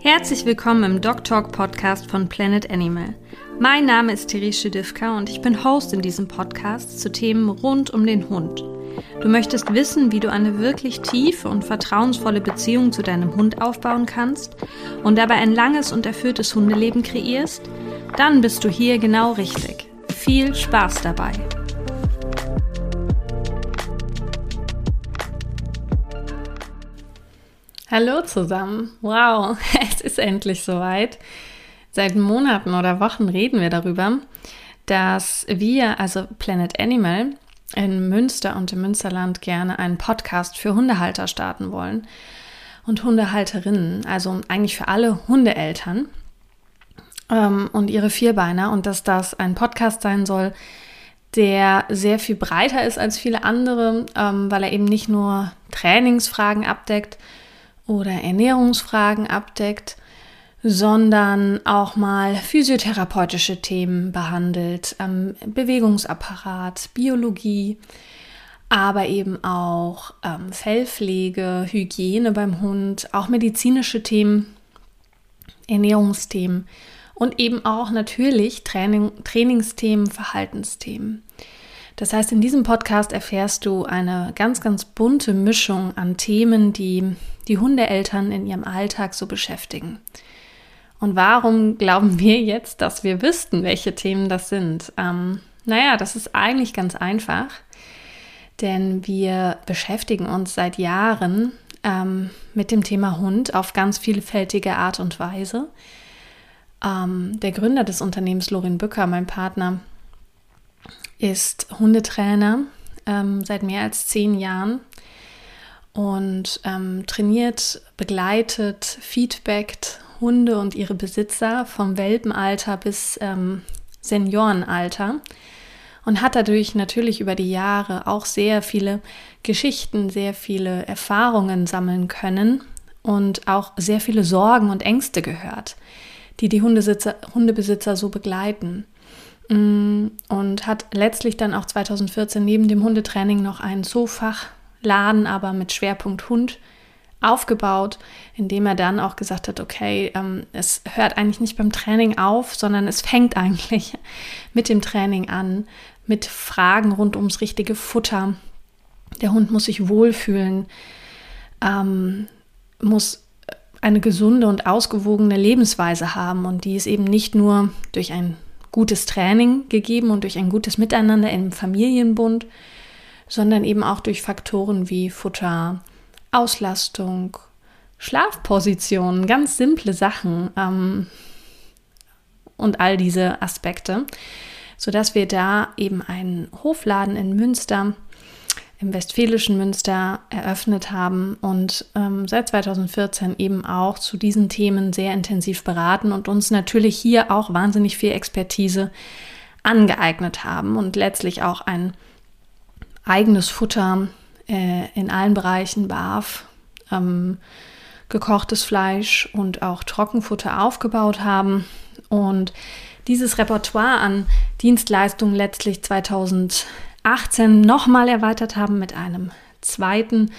[0.00, 3.14] Herzlich willkommen im Dog Talk Podcast von Planet Animal.
[3.58, 7.90] Mein Name ist Therese Divka und ich bin Host in diesem Podcast zu Themen rund
[7.90, 8.62] um den Hund.
[9.20, 14.06] Du möchtest wissen, wie du eine wirklich tiefe und vertrauensvolle Beziehung zu deinem Hund aufbauen
[14.06, 14.56] kannst
[15.02, 17.62] und dabei ein langes und erfülltes Hundeleben kreierst?
[18.16, 19.86] Dann bist du hier genau richtig.
[20.14, 21.32] Viel Spaß dabei!
[27.88, 28.90] Hallo zusammen.
[29.00, 29.56] Wow,
[29.92, 31.18] es ist endlich soweit.
[31.92, 34.18] Seit Monaten oder Wochen reden wir darüber,
[34.86, 37.34] dass wir, also Planet Animal,
[37.76, 42.08] in Münster und im Münsterland gerne einen Podcast für Hundehalter starten wollen
[42.86, 46.08] und Hundehalterinnen, also eigentlich für alle Hundeeltern
[47.30, 50.52] ähm, und ihre Vierbeiner und dass das ein Podcast sein soll,
[51.36, 56.66] der sehr viel breiter ist als viele andere, ähm, weil er eben nicht nur Trainingsfragen
[56.66, 57.16] abdeckt,
[57.86, 59.96] oder Ernährungsfragen abdeckt,
[60.62, 67.78] sondern auch mal physiotherapeutische Themen behandelt, ähm, Bewegungsapparat, Biologie,
[68.68, 74.56] aber eben auch ähm, Fellpflege, Hygiene beim Hund, auch medizinische Themen,
[75.68, 76.66] Ernährungsthemen
[77.14, 81.22] und eben auch natürlich Training, Trainingsthemen, Verhaltensthemen.
[81.96, 87.16] Das heißt, in diesem Podcast erfährst du eine ganz, ganz bunte Mischung an Themen, die
[87.48, 89.98] die Hundeeltern in ihrem Alltag so beschäftigen.
[91.00, 94.92] Und warum glauben wir jetzt, dass wir wüssten, welche Themen das sind?
[94.98, 97.48] Ähm, naja, das ist eigentlich ganz einfach,
[98.60, 101.52] denn wir beschäftigen uns seit Jahren
[101.82, 105.68] ähm, mit dem Thema Hund auf ganz vielfältige Art und Weise.
[106.84, 109.80] Ähm, der Gründer des Unternehmens, Lorin Bücker, mein Partner,
[111.18, 112.60] ist Hundetrainer
[113.06, 114.80] ähm, seit mehr als zehn Jahren
[115.92, 123.62] und ähm, trainiert, begleitet, feedbackt Hunde und ihre Besitzer vom Welpenalter bis ähm,
[124.00, 125.20] Seniorenalter
[126.04, 129.00] und hat dadurch natürlich über die Jahre auch sehr viele
[129.42, 132.62] Geschichten, sehr viele Erfahrungen sammeln können
[133.02, 135.76] und auch sehr viele Sorgen und Ängste gehört,
[136.40, 138.84] die die Hundebesitzer so begleiten.
[139.48, 144.46] Mm, und hat letztlich dann auch 2014 neben dem Hundetraining noch einen Zoofach
[144.82, 146.58] Laden, aber mit Schwerpunkt Hund
[147.20, 147.98] aufgebaut,
[148.34, 152.54] indem er dann auch gesagt hat, okay, ähm, es hört eigentlich nicht beim Training auf,
[152.54, 153.94] sondern es fängt eigentlich
[154.52, 155.66] mit dem Training an,
[156.06, 158.34] mit Fragen rund ums richtige Futter.
[159.20, 160.66] Der Hund muss sich wohlfühlen,
[161.64, 162.28] ähm,
[162.80, 163.24] muss
[163.80, 168.36] eine gesunde und ausgewogene Lebensweise haben und die ist eben nicht nur durch ein
[168.76, 172.44] gutes Training gegeben und durch ein gutes Miteinander im Familienbund,
[173.26, 175.82] sondern eben auch durch Faktoren wie Futter,
[176.30, 177.38] Auslastung,
[177.96, 181.06] Schlafpositionen, ganz simple Sachen ähm,
[182.58, 184.04] und all diese Aspekte,
[184.76, 187.94] sodass wir da eben einen Hofladen in Münster,
[188.78, 195.14] im westfälischen Münster eröffnet haben und ähm, seit 2014 eben auch zu diesen Themen sehr
[195.14, 198.90] intensiv beraten und uns natürlich hier auch wahnsinnig viel Expertise
[199.62, 201.94] angeeignet haben und letztlich auch ein
[203.04, 204.08] eigenes Futter
[204.48, 206.44] äh, in allen Bereichen BAF,
[206.92, 207.38] ähm,
[208.08, 211.64] gekochtes Fleisch und auch Trockenfutter aufgebaut haben.
[212.08, 212.52] Und
[213.08, 214.26] dieses Repertoire an
[214.60, 215.82] Dienstleistungen letztlich
[217.06, 219.30] 2018 nochmal erweitert haben mit einem
[219.60, 220.32] zweiten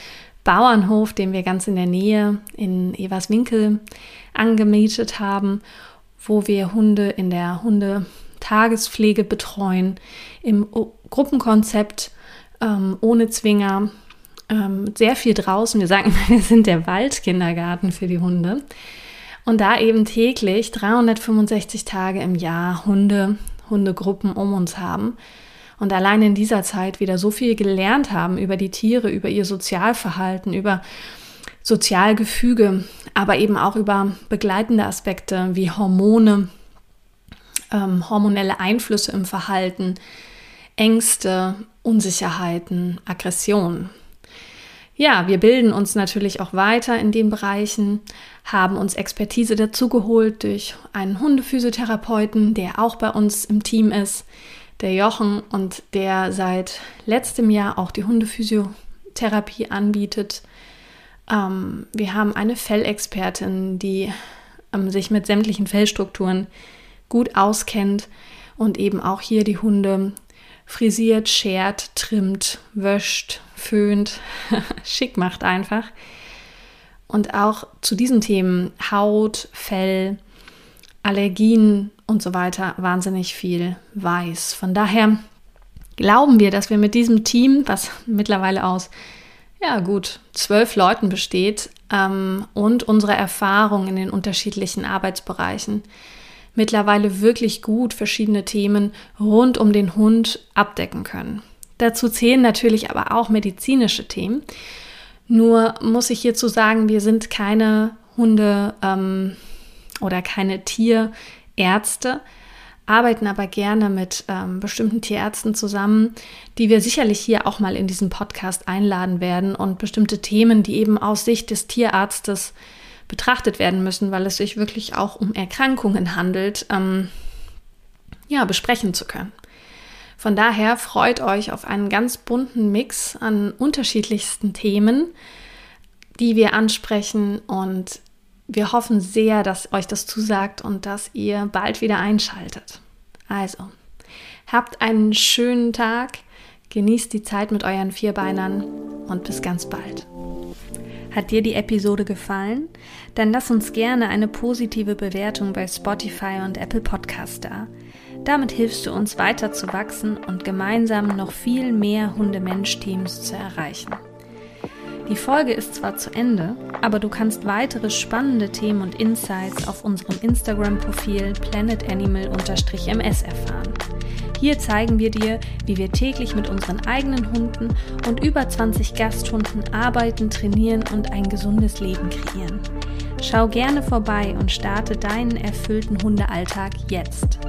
[0.44, 3.79] Bauernhof, den wir ganz in der Nähe in Everswinkel
[4.33, 5.61] angemietet haben,
[6.25, 9.95] wo wir Hunde in der Hundetagespflege betreuen,
[10.41, 10.67] im
[11.09, 12.11] Gruppenkonzept
[12.59, 13.89] ähm, ohne Zwinger,
[14.49, 15.79] ähm, sehr viel draußen.
[15.79, 18.61] Wir sagen wir sind der Waldkindergarten für die Hunde.
[19.45, 23.38] Und da eben täglich 365 Tage im Jahr Hunde,
[23.69, 25.16] Hundegruppen um uns haben.
[25.79, 29.45] Und allein in dieser Zeit wieder so viel gelernt haben über die Tiere, über ihr
[29.45, 30.81] Sozialverhalten, über
[31.61, 36.49] Sozialgefüge, aber eben auch über begleitende Aspekte wie Hormone,
[37.72, 39.96] ähm, hormonelle Einflüsse im Verhalten,
[40.78, 43.90] Ängste, Unsicherheiten, Aggressionen.
[44.96, 47.99] Ja, wir bilden uns natürlich auch weiter in den Bereichen,
[48.46, 54.25] haben uns Expertise dazugeholt durch einen Hundephysiotherapeuten, der auch bei uns im Team ist,
[54.82, 60.44] der Jochen und der seit letztem Jahr auch die Hundephysiotherapie anbietet.
[61.29, 64.14] Ähm, wir haben eine Fellexpertin, die
[64.74, 66.47] ähm, sich mit sämtlichen Fellstrukturen
[67.09, 68.08] gut auskennt
[68.56, 70.14] und eben auch hier die Hunde
[70.66, 74.20] frisiert, schert, trimmt, wäscht, föhnt,
[74.84, 75.85] schick macht einfach.
[77.08, 80.18] und auch zu diesen Themen Haut, Fell,
[81.07, 84.53] Allergien und so weiter wahnsinnig viel weiß.
[84.53, 85.17] Von daher
[85.95, 88.89] glauben wir, dass wir mit diesem Team, was mittlerweile aus
[89.61, 95.81] ja gut zwölf Leuten besteht ähm, und unsere Erfahrung in den unterschiedlichen Arbeitsbereichen,
[96.55, 101.41] mittlerweile wirklich gut verschiedene Themen rund um den Hund abdecken können.
[101.77, 104.43] Dazu zählen natürlich aber auch medizinische Themen.
[105.29, 109.37] Nur muss ich hierzu sagen, wir sind keine Hunde ähm,
[110.02, 112.22] oder keine Tierärzte,
[112.85, 116.16] arbeiten aber gerne mit ähm, bestimmten Tierärzten zusammen,
[116.58, 120.78] die wir sicherlich hier auch mal in diesem Podcast einladen werden und bestimmte Themen, die
[120.78, 122.53] eben aus Sicht des Tierarztes
[123.08, 127.09] betrachtet werden müssen, weil es sich wirklich auch um Erkrankungen handelt, ähm,
[128.28, 129.32] ja, besprechen zu können.
[130.17, 135.09] Von daher freut euch auf einen ganz bunten Mix an unterschiedlichsten Themen,
[136.20, 138.00] die wir ansprechen und
[138.47, 142.82] wir hoffen sehr, dass euch das zusagt und dass ihr bald wieder einschaltet.
[143.28, 143.70] Also,
[144.52, 146.20] habt einen schönen Tag,
[146.70, 148.64] genießt die Zeit mit euren Vierbeinern
[149.08, 150.08] und bis ganz bald.
[151.14, 152.70] Hat dir die Episode gefallen?
[153.16, 157.67] Dann lass uns gerne eine positive Bewertung bei Spotify und Apple Podcast da.
[158.23, 163.96] Damit hilfst du uns weiter zu wachsen und gemeinsam noch viel mehr Hunde-Mensch-Teams zu erreichen.
[165.09, 169.85] Die Folge ist zwar zu Ende, aber du kannst weitere spannende Themen und Insights auf
[169.85, 173.73] unserem Instagram-Profil planetanimal-ms erfahren.
[174.39, 177.69] Hier zeigen wir dir, wie wir täglich mit unseren eigenen Hunden
[178.07, 182.59] und über 20 Gasthunden arbeiten, trainieren und ein gesundes Leben kreieren.
[183.21, 187.39] Schau gerne vorbei und starte deinen erfüllten Hundealltag jetzt.